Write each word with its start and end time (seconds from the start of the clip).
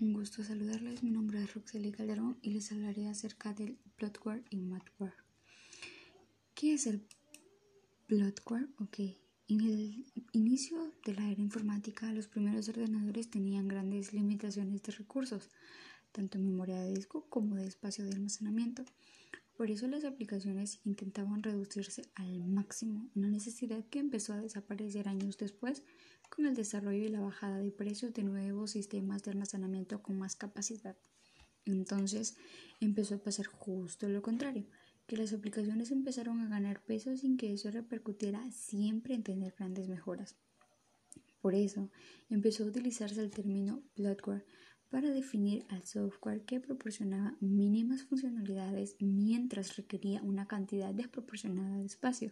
Un 0.00 0.12
gusto 0.12 0.42
saludarles, 0.42 1.04
mi 1.04 1.10
nombre 1.12 1.40
es 1.40 1.54
Roxely 1.54 1.92
Calderón 1.92 2.36
y 2.42 2.50
les 2.50 2.72
hablaré 2.72 3.06
acerca 3.06 3.54
del 3.54 3.78
bloatware 3.96 4.42
y 4.50 4.56
malware. 4.56 5.14
¿Qué 6.52 6.74
es 6.74 6.88
el 6.88 7.06
bloatware? 8.08 8.68
Ok, 8.80 8.98
en 9.46 9.60
el 9.60 10.04
inicio 10.32 10.92
de 11.04 11.14
la 11.14 11.30
era 11.30 11.40
informática 11.40 12.12
los 12.12 12.26
primeros 12.26 12.68
ordenadores 12.68 13.30
tenían 13.30 13.68
grandes 13.68 14.12
limitaciones 14.12 14.82
de 14.82 14.90
recursos, 14.90 15.48
tanto 16.10 16.38
en 16.38 16.46
memoria 16.46 16.80
de 16.80 16.92
disco 16.92 17.26
como 17.28 17.54
de 17.54 17.68
espacio 17.68 18.04
de 18.04 18.14
almacenamiento. 18.14 18.84
Por 19.56 19.70
eso 19.70 19.86
las 19.86 20.04
aplicaciones 20.04 20.80
intentaban 20.84 21.44
reducirse 21.44 22.02
al 22.16 22.48
máximo, 22.48 23.08
una 23.14 23.28
necesidad 23.28 23.84
que 23.90 24.00
empezó 24.00 24.32
a 24.32 24.40
desaparecer 24.40 25.06
años 25.08 25.38
después 25.38 25.84
con 26.28 26.46
el 26.46 26.54
desarrollo 26.54 27.04
y 27.04 27.08
la 27.08 27.20
bajada 27.20 27.58
de 27.58 27.70
precios 27.70 28.12
de 28.12 28.24
nuevos 28.24 28.72
sistemas 28.72 29.22
de 29.22 29.32
almacenamiento 29.32 30.02
con 30.02 30.18
más 30.18 30.36
capacidad. 30.36 30.96
Entonces 31.64 32.36
empezó 32.80 33.16
a 33.16 33.22
pasar 33.22 33.46
justo 33.46 34.08
lo 34.08 34.22
contrario, 34.22 34.66
que 35.06 35.16
las 35.16 35.32
aplicaciones 35.32 35.90
empezaron 35.90 36.40
a 36.40 36.48
ganar 36.48 36.82
peso 36.82 37.16
sin 37.16 37.36
que 37.36 37.52
eso 37.52 37.70
repercutiera 37.70 38.50
siempre 38.50 39.14
en 39.14 39.22
tener 39.22 39.54
grandes 39.58 39.88
mejoras. 39.88 40.36
Por 41.40 41.54
eso 41.54 41.90
empezó 42.30 42.64
a 42.64 42.68
utilizarse 42.68 43.20
el 43.20 43.30
término 43.30 43.82
bloatware 43.96 44.46
para 44.90 45.10
definir 45.10 45.66
al 45.68 45.82
software 45.84 46.42
que 46.42 46.60
proporcionaba 46.60 47.36
mínimas 47.40 48.04
funcionalidades 48.04 48.96
mientras 49.00 49.76
requería 49.76 50.22
una 50.22 50.46
cantidad 50.46 50.94
desproporcionada 50.94 51.78
de 51.78 51.86
espacio 51.86 52.30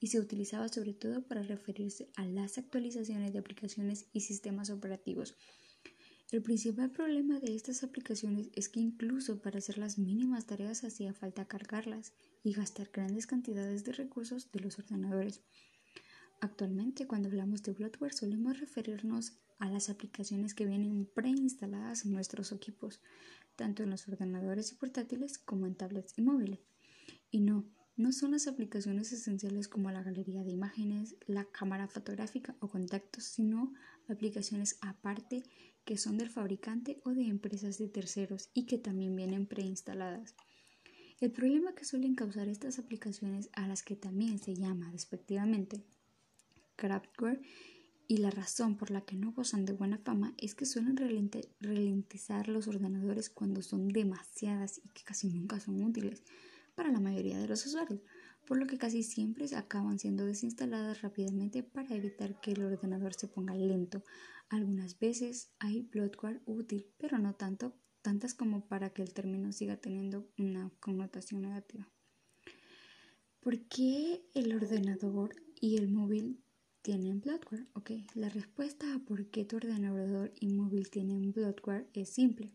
y 0.00 0.08
se 0.08 0.20
utilizaba 0.20 0.68
sobre 0.68 0.94
todo 0.94 1.26
para 1.26 1.42
referirse 1.42 2.10
a 2.16 2.24
las 2.24 2.58
actualizaciones 2.58 3.32
de 3.32 3.38
aplicaciones 3.38 4.06
y 4.12 4.20
sistemas 4.20 4.70
operativos. 4.70 5.36
El 6.30 6.42
principal 6.42 6.90
problema 6.90 7.40
de 7.40 7.54
estas 7.56 7.82
aplicaciones 7.82 8.50
es 8.54 8.68
que 8.68 8.80
incluso 8.80 9.40
para 9.40 9.58
hacer 9.58 9.78
las 9.78 9.98
mínimas 9.98 10.44
tareas 10.44 10.84
hacía 10.84 11.14
falta 11.14 11.48
cargarlas 11.48 12.12
y 12.44 12.52
gastar 12.52 12.90
grandes 12.92 13.26
cantidades 13.26 13.84
de 13.84 13.92
recursos 13.92 14.52
de 14.52 14.60
los 14.60 14.78
ordenadores. 14.78 15.42
Actualmente, 16.40 17.06
cuando 17.06 17.28
hablamos 17.28 17.62
de 17.62 17.72
bloatware, 17.72 18.12
solemos 18.12 18.60
referirnos 18.60 19.38
a 19.58 19.70
las 19.70 19.88
aplicaciones 19.88 20.54
que 20.54 20.66
vienen 20.66 21.06
preinstaladas 21.14 22.04
en 22.04 22.12
nuestros 22.12 22.52
equipos, 22.52 23.00
tanto 23.56 23.82
en 23.82 23.90
los 23.90 24.06
ordenadores 24.06 24.70
y 24.70 24.74
portátiles 24.74 25.38
como 25.38 25.66
en 25.66 25.76
tablets 25.76 26.12
y 26.16 26.22
móviles. 26.22 26.60
Y 27.30 27.40
no, 27.40 27.68
no 27.98 28.12
son 28.12 28.30
las 28.30 28.46
aplicaciones 28.46 29.12
esenciales 29.12 29.66
como 29.66 29.90
la 29.90 30.04
galería 30.04 30.44
de 30.44 30.52
imágenes, 30.52 31.16
la 31.26 31.44
cámara 31.44 31.88
fotográfica 31.88 32.56
o 32.60 32.68
contactos, 32.68 33.24
sino 33.24 33.74
aplicaciones 34.08 34.78
aparte 34.80 35.42
que 35.84 35.98
son 35.98 36.16
del 36.16 36.30
fabricante 36.30 37.00
o 37.04 37.10
de 37.10 37.26
empresas 37.26 37.76
de 37.76 37.88
terceros 37.88 38.50
y 38.54 38.66
que 38.66 38.78
también 38.78 39.16
vienen 39.16 39.46
preinstaladas. 39.46 40.36
El 41.20 41.32
problema 41.32 41.74
que 41.74 41.84
suelen 41.84 42.14
causar 42.14 42.46
estas 42.48 42.78
aplicaciones, 42.78 43.50
a 43.52 43.66
las 43.66 43.82
que 43.82 43.96
también 43.96 44.38
se 44.38 44.54
llama 44.54 44.92
despectivamente 44.92 45.84
craftware, 46.76 47.42
y 48.06 48.18
la 48.18 48.30
razón 48.30 48.76
por 48.76 48.92
la 48.92 49.00
que 49.00 49.16
no 49.16 49.32
gozan 49.32 49.66
de 49.66 49.72
buena 49.72 49.98
fama 49.98 50.34
es 50.38 50.54
que 50.54 50.66
suelen 50.66 50.96
ralentizar 51.60 52.48
los 52.48 52.68
ordenadores 52.68 53.28
cuando 53.28 53.60
son 53.60 53.88
demasiadas 53.88 54.80
y 54.84 54.88
que 54.90 55.02
casi 55.02 55.28
nunca 55.28 55.58
son 55.58 55.82
útiles 55.82 56.22
para 56.78 56.92
la 56.92 57.00
mayoría 57.00 57.40
de 57.40 57.48
los 57.48 57.66
usuarios, 57.66 58.00
por 58.46 58.56
lo 58.56 58.68
que 58.68 58.78
casi 58.78 59.02
siempre 59.02 59.46
acaban 59.56 59.98
siendo 59.98 60.24
desinstaladas 60.24 61.02
rápidamente 61.02 61.64
para 61.64 61.92
evitar 61.92 62.40
que 62.40 62.52
el 62.52 62.62
ordenador 62.62 63.14
se 63.14 63.26
ponga 63.26 63.52
lento. 63.56 64.04
Algunas 64.48 64.96
veces 64.96 65.50
hay 65.58 65.82
bloatware 65.82 66.40
útil, 66.46 66.86
pero 66.96 67.18
no 67.18 67.34
tanto, 67.34 67.74
tantas 68.00 68.32
como 68.32 68.64
para 68.68 68.90
que 68.90 69.02
el 69.02 69.12
término 69.12 69.50
siga 69.50 69.76
teniendo 69.76 70.28
una 70.38 70.70
connotación 70.78 71.42
negativa. 71.42 71.88
¿Por 73.40 73.58
qué 73.62 74.22
el 74.34 74.54
ordenador 74.54 75.34
y 75.60 75.78
el 75.78 75.88
móvil 75.88 76.44
tienen 76.82 77.20
bloatware? 77.20 77.66
Ok, 77.72 77.90
la 78.14 78.28
respuesta 78.28 78.94
a 78.94 79.00
por 79.00 79.26
qué 79.30 79.44
tu 79.44 79.56
ordenador 79.56 80.32
y 80.38 80.46
móvil 80.46 80.90
tienen 80.90 81.32
bloatware 81.32 81.88
es 81.92 82.10
simple. 82.10 82.52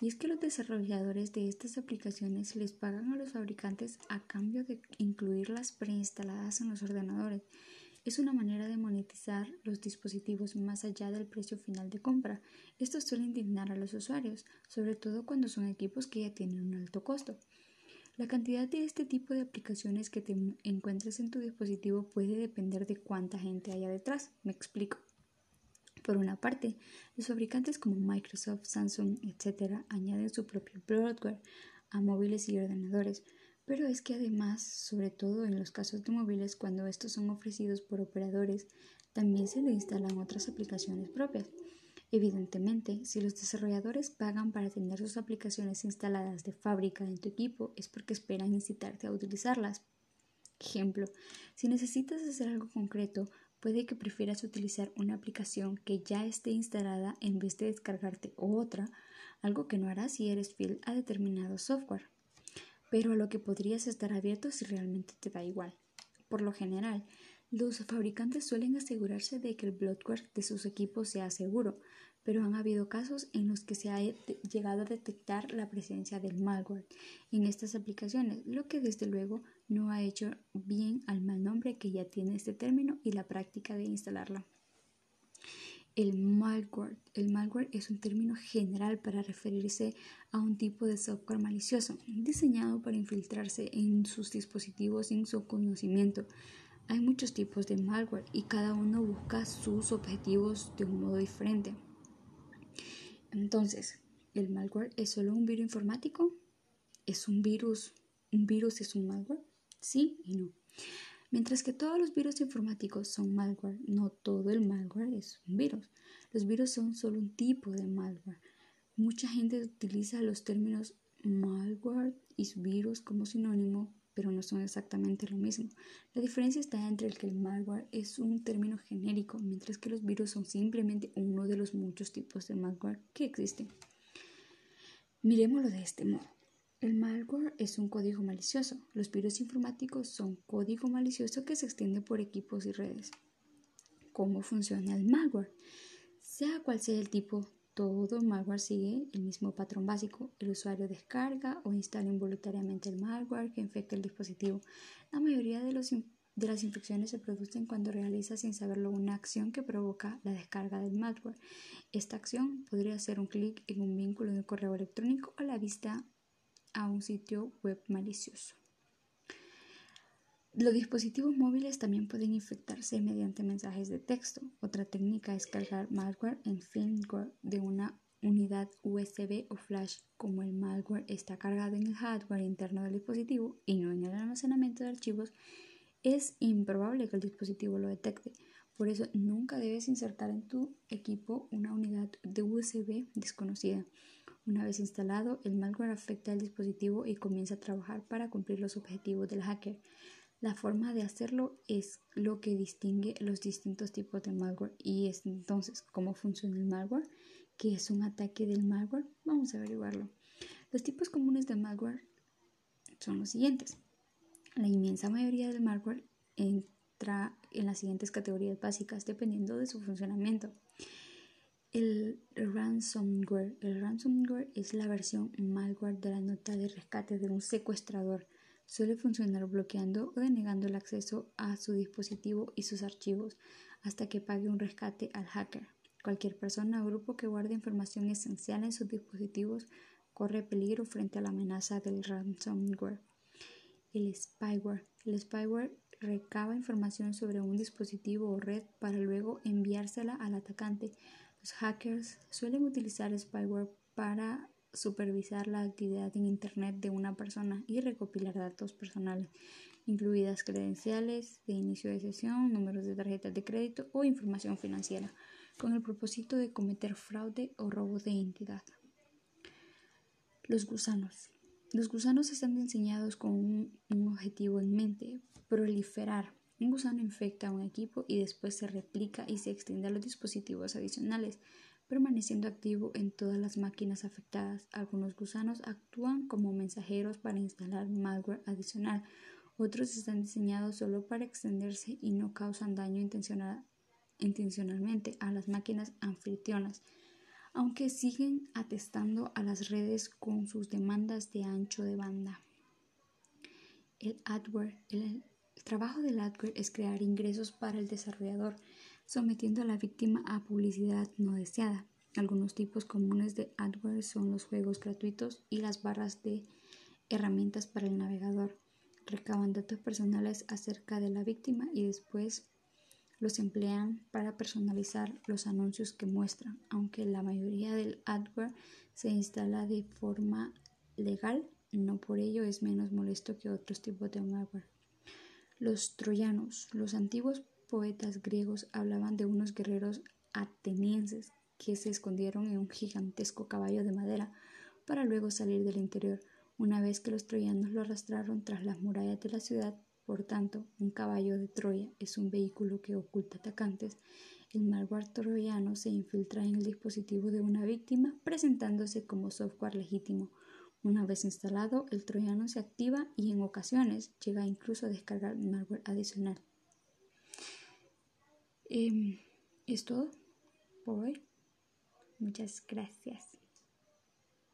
Y 0.00 0.08
es 0.08 0.14
que 0.14 0.28
los 0.28 0.40
desarrolladores 0.40 1.32
de 1.32 1.48
estas 1.48 1.78
aplicaciones 1.78 2.54
les 2.54 2.72
pagan 2.72 3.12
a 3.12 3.16
los 3.16 3.32
fabricantes 3.32 3.98
a 4.08 4.20
cambio 4.26 4.62
de 4.62 4.80
incluirlas 4.98 5.72
preinstaladas 5.72 6.60
en 6.60 6.68
los 6.68 6.82
ordenadores. 6.82 7.42
Es 8.04 8.18
una 8.18 8.32
manera 8.32 8.68
de 8.68 8.76
monetizar 8.76 9.48
los 9.64 9.80
dispositivos 9.80 10.54
más 10.54 10.84
allá 10.84 11.10
del 11.10 11.26
precio 11.26 11.58
final 11.58 11.90
de 11.90 12.00
compra. 12.00 12.40
Esto 12.78 13.00
suele 13.00 13.24
indignar 13.24 13.72
a 13.72 13.76
los 13.76 13.94
usuarios, 13.94 14.44
sobre 14.68 14.94
todo 14.94 15.24
cuando 15.24 15.48
son 15.48 15.66
equipos 15.66 16.06
que 16.06 16.20
ya 16.20 16.34
tienen 16.34 16.60
un 16.60 16.74
alto 16.74 17.02
costo. 17.02 17.38
La 18.16 18.28
cantidad 18.28 18.68
de 18.68 18.84
este 18.84 19.04
tipo 19.04 19.34
de 19.34 19.40
aplicaciones 19.40 20.08
que 20.08 20.20
te 20.20 20.36
encuentres 20.62 21.20
en 21.20 21.30
tu 21.30 21.38
dispositivo 21.38 22.04
puede 22.04 22.36
depender 22.36 22.86
de 22.86 22.96
cuánta 22.96 23.38
gente 23.38 23.72
haya 23.72 23.88
detrás. 23.88 24.30
Me 24.42 24.52
explico. 24.52 24.98
Por 26.06 26.18
una 26.18 26.36
parte, 26.36 26.76
los 27.16 27.26
fabricantes 27.26 27.80
como 27.80 27.96
Microsoft, 27.96 28.64
Samsung, 28.64 29.18
etc. 29.24 29.84
añaden 29.88 30.32
su 30.32 30.46
propio 30.46 30.80
bloatware 30.86 31.40
a 31.90 32.00
móviles 32.00 32.48
y 32.48 32.56
ordenadores, 32.60 33.24
pero 33.64 33.88
es 33.88 34.02
que 34.02 34.14
además, 34.14 34.62
sobre 34.62 35.10
todo 35.10 35.44
en 35.44 35.58
los 35.58 35.72
casos 35.72 36.04
de 36.04 36.12
móviles, 36.12 36.54
cuando 36.54 36.86
estos 36.86 37.14
son 37.14 37.28
ofrecidos 37.28 37.80
por 37.80 38.00
operadores, 38.00 38.68
también 39.12 39.48
se 39.48 39.60
le 39.60 39.72
instalan 39.72 40.16
otras 40.18 40.48
aplicaciones 40.48 41.08
propias. 41.08 41.50
Evidentemente, 42.12 43.04
si 43.04 43.20
los 43.20 43.34
desarrolladores 43.34 44.10
pagan 44.10 44.52
para 44.52 44.70
tener 44.70 45.00
sus 45.00 45.16
aplicaciones 45.16 45.84
instaladas 45.84 46.44
de 46.44 46.52
fábrica 46.52 47.02
en 47.04 47.18
tu 47.18 47.30
equipo, 47.30 47.74
es 47.74 47.88
porque 47.88 48.12
esperan 48.12 48.54
incitarte 48.54 49.08
a 49.08 49.12
utilizarlas. 49.12 49.82
Ejemplo, 50.60 51.06
si 51.56 51.68
necesitas 51.68 52.22
hacer 52.22 52.48
algo 52.48 52.70
concreto, 52.70 53.28
Puede 53.66 53.84
que 53.84 53.96
prefieras 53.96 54.44
utilizar 54.44 54.92
una 54.94 55.14
aplicación 55.14 55.76
que 55.78 55.98
ya 55.98 56.24
esté 56.24 56.52
instalada 56.52 57.16
en 57.20 57.40
vez 57.40 57.58
de 57.58 57.66
descargarte 57.66 58.32
otra, 58.36 58.88
algo 59.42 59.66
que 59.66 59.76
no 59.76 59.88
harás 59.88 60.12
si 60.12 60.28
eres 60.28 60.54
fiel 60.54 60.78
a 60.86 60.94
determinado 60.94 61.58
software, 61.58 62.08
pero 62.92 63.10
a 63.10 63.16
lo 63.16 63.28
que 63.28 63.40
podrías 63.40 63.88
estar 63.88 64.12
abierto 64.12 64.52
si 64.52 64.66
realmente 64.66 65.14
te 65.18 65.30
da 65.30 65.42
igual. 65.42 65.74
Por 66.28 66.42
lo 66.42 66.52
general, 66.52 67.04
los 67.50 67.78
fabricantes 67.78 68.46
suelen 68.46 68.76
asegurarse 68.76 69.38
de 69.38 69.56
que 69.56 69.66
el 69.66 69.72
bloatware 69.72 70.28
de 70.34 70.42
sus 70.42 70.66
equipos 70.66 71.08
sea 71.08 71.30
seguro, 71.30 71.78
pero 72.26 72.42
han 72.42 72.56
habido 72.56 72.88
casos 72.88 73.28
en 73.32 73.46
los 73.46 73.60
que 73.60 73.76
se 73.76 73.88
ha 73.88 74.00
llegado 74.00 74.82
a 74.82 74.84
detectar 74.84 75.52
la 75.52 75.70
presencia 75.70 76.18
del 76.18 76.36
malware 76.36 76.84
en 77.30 77.44
estas 77.44 77.76
aplicaciones, 77.76 78.44
lo 78.46 78.66
que 78.66 78.80
desde 78.80 79.06
luego 79.06 79.44
no 79.68 79.92
ha 79.92 80.02
hecho 80.02 80.32
bien 80.52 81.04
al 81.06 81.20
mal 81.20 81.44
nombre 81.44 81.78
que 81.78 81.92
ya 81.92 82.04
tiene 82.04 82.34
este 82.34 82.52
término 82.52 82.98
y 83.04 83.12
la 83.12 83.28
práctica 83.28 83.76
de 83.76 83.84
instalarla. 83.84 84.44
El 85.94 86.18
malware. 86.18 86.98
El 87.14 87.30
malware 87.30 87.68
es 87.72 87.90
un 87.90 88.00
término 88.00 88.34
general 88.34 88.98
para 88.98 89.22
referirse 89.22 89.94
a 90.32 90.40
un 90.40 90.58
tipo 90.58 90.84
de 90.84 90.98
software 90.98 91.38
malicioso 91.38 91.96
diseñado 92.06 92.82
para 92.82 92.96
infiltrarse 92.96 93.70
en 93.72 94.04
sus 94.04 94.32
dispositivos 94.32 95.06
sin 95.06 95.26
su 95.26 95.46
conocimiento. 95.46 96.26
Hay 96.88 97.00
muchos 97.00 97.34
tipos 97.34 97.66
de 97.66 97.76
malware 97.76 98.24
y 98.32 98.42
cada 98.42 98.72
uno 98.72 99.02
busca 99.02 99.44
sus 99.44 99.90
objetivos 99.90 100.72
de 100.76 100.84
un 100.84 101.00
modo 101.00 101.16
diferente. 101.16 101.74
Entonces, 103.32 103.98
¿el 104.34 104.48
malware 104.50 104.90
es 104.96 105.10
solo 105.10 105.34
un 105.34 105.46
virus 105.46 105.64
informático? 105.64 106.32
¿Es 107.04 107.26
un 107.26 107.42
virus? 107.42 107.92
¿Un 108.32 108.46
virus 108.46 108.80
es 108.80 108.94
un 108.94 109.08
malware? 109.08 109.44
Sí 109.80 110.20
y 110.24 110.36
no. 110.36 110.52
Mientras 111.32 111.64
que 111.64 111.72
todos 111.72 111.98
los 111.98 112.14
virus 112.14 112.40
informáticos 112.40 113.08
son 113.08 113.34
malware, 113.34 113.78
no 113.86 114.10
todo 114.10 114.50
el 114.50 114.60
malware 114.60 115.12
es 115.14 115.40
un 115.48 115.56
virus. 115.56 115.90
Los 116.32 116.46
virus 116.46 116.70
son 116.70 116.94
solo 116.94 117.18
un 117.18 117.34
tipo 117.34 117.72
de 117.72 117.82
malware. 117.82 118.40
Mucha 118.94 119.28
gente 119.28 119.62
utiliza 119.62 120.22
los 120.22 120.44
términos 120.44 120.94
malware 121.24 122.14
y 122.36 122.48
virus 122.60 123.00
como 123.00 123.26
sinónimo, 123.26 123.92
pero 124.16 124.32
no 124.32 124.42
son 124.42 124.62
exactamente 124.62 125.28
lo 125.28 125.36
mismo. 125.36 125.68
La 126.14 126.22
diferencia 126.22 126.58
está 126.58 126.88
entre 126.88 127.06
el 127.06 127.18
que 127.18 127.26
el 127.26 127.34
malware 127.34 127.86
es 127.92 128.18
un 128.18 128.42
término 128.42 128.78
genérico, 128.78 129.38
mientras 129.38 129.76
que 129.76 129.90
los 129.90 130.02
virus 130.02 130.30
son 130.30 130.46
simplemente 130.46 131.12
uno 131.16 131.46
de 131.46 131.58
los 131.58 131.74
muchos 131.74 132.12
tipos 132.12 132.48
de 132.48 132.54
malware 132.54 132.98
que 133.12 133.26
existen. 133.26 133.68
Miremoslo 135.20 135.68
de 135.68 135.82
este 135.82 136.06
modo. 136.06 136.26
El 136.80 136.94
malware 136.94 137.54
es 137.58 137.76
un 137.76 137.90
código 137.90 138.22
malicioso. 138.22 138.78
Los 138.94 139.10
virus 139.10 139.38
informáticos 139.42 140.08
son 140.08 140.36
código 140.46 140.88
malicioso 140.88 141.44
que 141.44 141.54
se 141.54 141.66
extiende 141.66 142.00
por 142.00 142.18
equipos 142.18 142.64
y 142.64 142.72
redes. 142.72 143.10
¿Cómo 144.12 144.40
funciona 144.40 144.96
el 144.96 145.04
malware? 145.04 145.52
Sea 146.22 146.60
cual 146.60 146.80
sea 146.80 146.98
el 146.98 147.10
tipo 147.10 147.46
todo 147.76 148.22
malware 148.22 148.58
sigue 148.58 149.06
el 149.12 149.20
mismo 149.20 149.54
patrón 149.54 149.84
básico. 149.84 150.32
El 150.38 150.48
usuario 150.48 150.88
descarga 150.88 151.60
o 151.62 151.74
instala 151.74 152.08
involuntariamente 152.08 152.88
el 152.88 152.96
malware 152.96 153.52
que 153.52 153.60
infecta 153.60 153.94
el 153.94 154.00
dispositivo. 154.00 154.62
La 155.12 155.20
mayoría 155.20 155.60
de 155.62 155.74
las 155.74 156.62
infecciones 156.64 157.10
se 157.10 157.18
producen 157.18 157.66
cuando 157.66 157.92
realiza 157.92 158.38
sin 158.38 158.54
saberlo 158.54 158.90
una 158.90 159.14
acción 159.14 159.52
que 159.52 159.62
provoca 159.62 160.18
la 160.24 160.32
descarga 160.32 160.80
del 160.80 160.94
malware. 160.94 161.36
Esta 161.92 162.16
acción 162.16 162.64
podría 162.70 162.98
ser 162.98 163.20
un 163.20 163.26
clic 163.26 163.62
en 163.66 163.82
un 163.82 163.94
vínculo 163.94 164.32
de 164.32 164.38
un 164.38 164.44
correo 164.44 164.74
electrónico 164.74 165.34
o 165.38 165.42
la 165.42 165.58
vista 165.58 166.02
a 166.72 166.88
un 166.88 167.02
sitio 167.02 167.52
web 167.62 167.82
malicioso. 167.88 168.54
Los 170.58 170.72
dispositivos 170.72 171.36
móviles 171.36 171.78
también 171.78 172.08
pueden 172.08 172.32
infectarse 172.32 172.98
mediante 173.02 173.42
mensajes 173.42 173.90
de 173.90 173.98
texto. 173.98 174.40
Otra 174.60 174.86
técnica 174.86 175.34
es 175.34 175.46
cargar 175.46 175.90
malware 175.90 176.38
en 176.46 176.62
firmware 176.62 177.30
de 177.42 177.58
una 177.58 178.00
unidad 178.22 178.70
USB 178.82 179.44
o 179.50 179.56
flash. 179.56 179.98
Como 180.16 180.42
el 180.42 180.54
malware 180.54 181.04
está 181.08 181.36
cargado 181.36 181.76
en 181.76 181.82
el 181.82 181.94
hardware 181.94 182.40
interno 182.40 182.82
del 182.84 182.94
dispositivo 182.94 183.60
y 183.66 183.76
no 183.76 183.92
en 183.92 184.04
el 184.04 184.14
almacenamiento 184.14 184.82
de 184.82 184.88
archivos, 184.88 185.34
es 186.02 186.36
improbable 186.38 187.06
que 187.06 187.16
el 187.16 187.22
dispositivo 187.22 187.78
lo 187.78 187.88
detecte. 187.88 188.32
Por 188.78 188.88
eso 188.88 189.04
nunca 189.12 189.58
debes 189.58 189.88
insertar 189.88 190.30
en 190.30 190.48
tu 190.48 190.74
equipo 190.88 191.48
una 191.50 191.74
unidad 191.74 192.08
de 192.22 192.42
USB 192.42 193.08
desconocida. 193.14 193.84
Una 194.46 194.64
vez 194.64 194.80
instalado, 194.80 195.42
el 195.44 195.54
malware 195.54 195.90
afecta 195.90 196.32
al 196.32 196.38
dispositivo 196.38 197.04
y 197.04 197.14
comienza 197.16 197.56
a 197.56 197.60
trabajar 197.60 198.06
para 198.08 198.30
cumplir 198.30 198.60
los 198.60 198.78
objetivos 198.78 199.28
del 199.28 199.42
hacker. 199.42 199.78
La 200.40 200.54
forma 200.54 200.92
de 200.92 201.02
hacerlo 201.02 201.58
es 201.66 202.00
lo 202.12 202.40
que 202.40 202.56
distingue 202.56 203.14
los 203.20 203.40
distintos 203.40 203.92
tipos 203.92 204.22
de 204.22 204.32
malware 204.32 204.74
y 204.78 205.08
es 205.08 205.24
entonces 205.24 205.82
cómo 205.82 206.14
funciona 206.14 206.56
el 206.56 206.66
malware, 206.66 207.08
qué 207.56 207.74
es 207.74 207.90
un 207.90 208.02
ataque 208.02 208.46
del 208.46 208.62
malware, 208.62 209.06
vamos 209.24 209.54
a 209.54 209.58
averiguarlo. 209.58 210.10
Los 210.72 210.82
tipos 210.82 211.08
comunes 211.08 211.46
de 211.46 211.56
malware 211.56 212.02
son 213.00 213.18
los 213.18 213.30
siguientes. 213.30 213.78
La 214.54 214.68
inmensa 214.68 215.08
mayoría 215.08 215.48
del 215.48 215.62
malware 215.62 216.04
entra 216.36 217.36
en 217.50 217.66
las 217.66 217.78
siguientes 217.78 218.10
categorías 218.10 218.60
básicas 218.60 219.06
dependiendo 219.06 219.56
de 219.56 219.66
su 219.66 219.80
funcionamiento. 219.80 220.52
El 221.72 222.22
ransomware. 222.34 223.56
El 223.60 223.80
ransomware 223.80 224.50
es 224.54 224.74
la 224.74 224.86
versión 224.86 225.32
malware 225.38 225.98
de 225.98 226.10
la 226.10 226.20
nota 226.20 226.56
de 226.56 226.68
rescate 226.68 227.18
de 227.18 227.28
un 227.28 227.40
secuestrador 227.40 228.26
Suele 228.66 228.96
funcionar 228.96 229.46
bloqueando 229.46 230.12
o 230.16 230.20
denegando 230.20 230.66
el 230.66 230.74
acceso 230.74 231.32
a 231.36 231.56
su 231.56 231.72
dispositivo 231.72 232.52
y 232.56 232.64
sus 232.64 232.82
archivos 232.82 233.38
hasta 233.82 234.08
que 234.08 234.20
pague 234.20 234.48
un 234.48 234.58
rescate 234.58 235.10
al 235.14 235.24
hacker. 235.24 235.68
Cualquier 236.02 236.38
persona 236.38 236.82
o 236.82 236.86
grupo 236.86 237.16
que 237.16 237.26
guarde 237.26 237.54
información 237.54 238.10
esencial 238.10 238.64
en 238.64 238.72
sus 238.72 238.88
dispositivos 238.88 239.66
corre 240.12 240.42
peligro 240.42 240.84
frente 240.84 241.18
a 241.18 241.22
la 241.22 241.30
amenaza 241.30 241.80
del 241.80 242.02
ransomware. 242.02 243.00
El 243.92 244.14
spyware. 244.14 244.86
El 245.04 245.18
spyware 245.20 245.76
recaba 246.00 246.54
información 246.54 247.14
sobre 247.14 247.40
un 247.40 247.56
dispositivo 247.56 248.30
o 248.30 248.38
red 248.38 248.62
para 248.78 248.98
luego 248.98 249.40
enviársela 249.44 250.14
al 250.16 250.34
atacante. 250.34 250.92
Los 251.40 251.52
hackers 251.52 252.18
suelen 252.30 252.64
utilizar 252.64 253.16
spyware 253.18 253.70
para 253.94 254.50
supervisar 254.72 255.46
la 255.46 255.62
actividad 255.62 256.16
en 256.16 256.26
Internet 256.26 256.76
de 256.76 256.90
una 256.90 257.16
persona 257.16 257.64
y 257.66 257.80
recopilar 257.80 258.34
datos 258.34 258.72
personales, 258.72 259.30
incluidas 259.86 260.42
credenciales 260.42 261.40
de 261.46 261.54
inicio 261.54 261.90
de 261.90 262.00
sesión, 262.00 262.52
números 262.52 262.84
de 262.84 262.94
tarjetas 262.94 263.32
de 263.32 263.44
crédito 263.44 263.88
o 263.92 264.04
información 264.04 264.58
financiera, 264.58 265.14
con 265.58 265.74
el 265.74 265.82
propósito 265.82 266.36
de 266.36 266.52
cometer 266.52 266.94
fraude 266.94 267.54
o 267.56 267.70
robo 267.70 267.98
de 267.98 268.10
identidad. 268.10 268.62
Los 270.44 270.66
gusanos. 270.66 271.30
Los 271.72 271.88
gusanos 271.88 272.30
están 272.30 272.54
diseñados 272.54 273.16
con 273.16 273.32
un, 273.32 273.78
un 273.90 274.08
objetivo 274.08 274.60
en 274.60 274.72
mente, 274.74 275.20
proliferar. 275.48 276.34
Un 276.58 276.70
gusano 276.70 277.02
infecta 277.02 277.48
a 277.48 277.52
un 277.52 277.62
equipo 277.62 278.04
y 278.08 278.20
después 278.20 278.56
se 278.56 278.66
replica 278.66 279.24
y 279.28 279.38
se 279.38 279.50
extiende 279.50 279.88
a 279.88 279.90
los 279.90 280.04
dispositivos 280.04 280.74
adicionales 280.74 281.38
permaneciendo 281.88 282.48
activo 282.48 282.90
en 282.94 283.10
todas 283.10 283.38
las 283.38 283.56
máquinas 283.56 284.04
afectadas. 284.04 284.68
Algunos 284.72 285.14
gusanos 285.14 285.60
actúan 285.64 286.26
como 286.26 286.52
mensajeros 286.52 287.18
para 287.18 287.38
instalar 287.38 287.88
malware 287.88 288.42
adicional, 288.46 289.04
otros 289.58 289.96
están 289.96 290.20
diseñados 290.20 290.76
solo 290.76 291.06
para 291.06 291.24
extenderse 291.24 291.98
y 292.02 292.12
no 292.12 292.34
causan 292.34 292.74
daño 292.74 293.00
intencionalmente 294.18 295.16
a 295.18 295.32
las 295.32 295.48
máquinas 295.48 295.92
anfitrionas, 296.00 296.82
aunque 297.54 297.88
siguen 297.88 298.50
atestando 298.52 299.32
a 299.34 299.42
las 299.42 299.70
redes 299.70 300.10
con 300.10 300.46
sus 300.46 300.68
demandas 300.68 301.32
de 301.32 301.44
ancho 301.44 301.84
de 301.84 301.96
banda. 301.96 302.42
El 303.98 304.20
adware. 304.26 304.76
El, 304.90 305.24
trabajo 305.64 306.02
del 306.02 306.20
adware 306.20 306.52
es 306.54 306.70
crear 306.70 307.00
ingresos 307.00 307.50
para 307.50 307.78
el 307.78 307.88
desarrollador 307.88 308.56
sometiendo 309.06 309.62
a 309.62 309.64
la 309.64 309.78
víctima 309.78 310.22
a 310.26 310.44
publicidad 310.44 311.08
no 311.16 311.32
deseada. 311.32 311.86
Algunos 312.16 312.54
tipos 312.54 312.84
comunes 312.84 313.34
de 313.34 313.54
adware 313.56 314.02
son 314.02 314.30
los 314.30 314.44
juegos 314.44 314.80
gratuitos 314.80 315.44
y 315.48 315.58
las 315.58 315.82
barras 315.82 316.22
de 316.22 316.42
herramientas 317.08 317.66
para 317.66 317.86
el 317.86 317.96
navegador. 317.96 318.58
Recaban 319.06 319.52
datos 319.52 319.78
personales 319.78 320.44
acerca 320.48 320.98
de 320.98 321.10
la 321.10 321.22
víctima 321.22 321.68
y 321.72 321.86
después 321.86 322.48
los 323.18 323.38
emplean 323.38 324.00
para 324.10 324.36
personalizar 324.36 325.18
los 325.26 325.46
anuncios 325.46 325.92
que 325.92 326.06
muestran, 326.06 326.58
aunque 326.68 327.04
la 327.06 327.22
mayoría 327.22 327.74
del 327.74 328.02
adware 328.04 328.52
se 328.92 329.08
instala 329.08 329.66
de 329.66 329.84
forma 329.84 330.52
legal, 330.96 331.48
no 331.70 331.98
por 331.98 332.18
ello 332.18 332.44
es 332.44 332.62
menos 332.62 332.92
molesto 332.92 333.38
que 333.38 333.50
otros 333.50 333.80
tipos 333.80 334.10
de 334.10 334.20
malware. 334.20 334.68
Los 335.58 335.96
troyanos, 335.96 336.68
los 336.72 336.94
antiguos 336.94 337.42
poetas 337.68 338.22
griegos 338.22 338.68
hablaban 338.72 339.16
de 339.16 339.26
unos 339.26 339.54
guerreros 339.54 340.00
atenienses 340.32 341.32
que 341.58 341.76
se 341.76 341.90
escondieron 341.90 342.46
en 342.46 342.58
un 342.58 342.68
gigantesco 342.68 343.48
caballo 343.48 343.82
de 343.82 343.92
madera 343.92 344.32
para 344.86 345.04
luego 345.04 345.30
salir 345.30 345.64
del 345.64 345.76
interior, 345.76 346.20
una 346.58 346.80
vez 346.80 347.00
que 347.00 347.10
los 347.10 347.26
troyanos 347.26 347.70
lo 347.70 347.80
arrastraron 347.80 348.44
tras 348.44 348.64
las 348.64 348.80
murallas 348.80 349.20
de 349.20 349.30
la 349.30 349.40
ciudad. 349.40 349.78
Por 350.04 350.22
tanto, 350.22 350.64
un 350.78 350.90
caballo 350.90 351.36
de 351.36 351.48
Troya 351.48 351.92
es 351.98 352.16
un 352.16 352.30
vehículo 352.30 352.80
que 352.80 352.94
oculta 352.94 353.38
atacantes. 353.38 353.98
El 354.52 354.62
malware 354.62 355.08
troyano 355.08 355.74
se 355.74 355.90
infiltra 355.90 356.44
en 356.44 356.54
el 356.54 356.62
dispositivo 356.62 357.32
de 357.32 357.40
una 357.40 357.64
víctima, 357.64 358.16
presentándose 358.22 359.04
como 359.04 359.32
software 359.32 359.74
legítimo. 359.74 360.30
Una 360.84 361.04
vez 361.04 361.24
instalado, 361.24 361.86
el 361.90 362.04
troyano 362.04 362.46
se 362.46 362.60
activa 362.60 363.08
y 363.16 363.32
en 363.32 363.40
ocasiones 363.42 364.12
llega 364.24 364.46
incluso 364.46 364.86
a 364.86 364.90
descargar 364.90 365.36
malware 365.36 365.82
adicional. 365.84 366.40
Eh, 368.68 369.20
es 369.66 369.84
todo 369.84 370.10
por 370.84 371.00
hoy. 371.00 371.26
Muchas 372.18 372.64
gracias. 372.66 373.38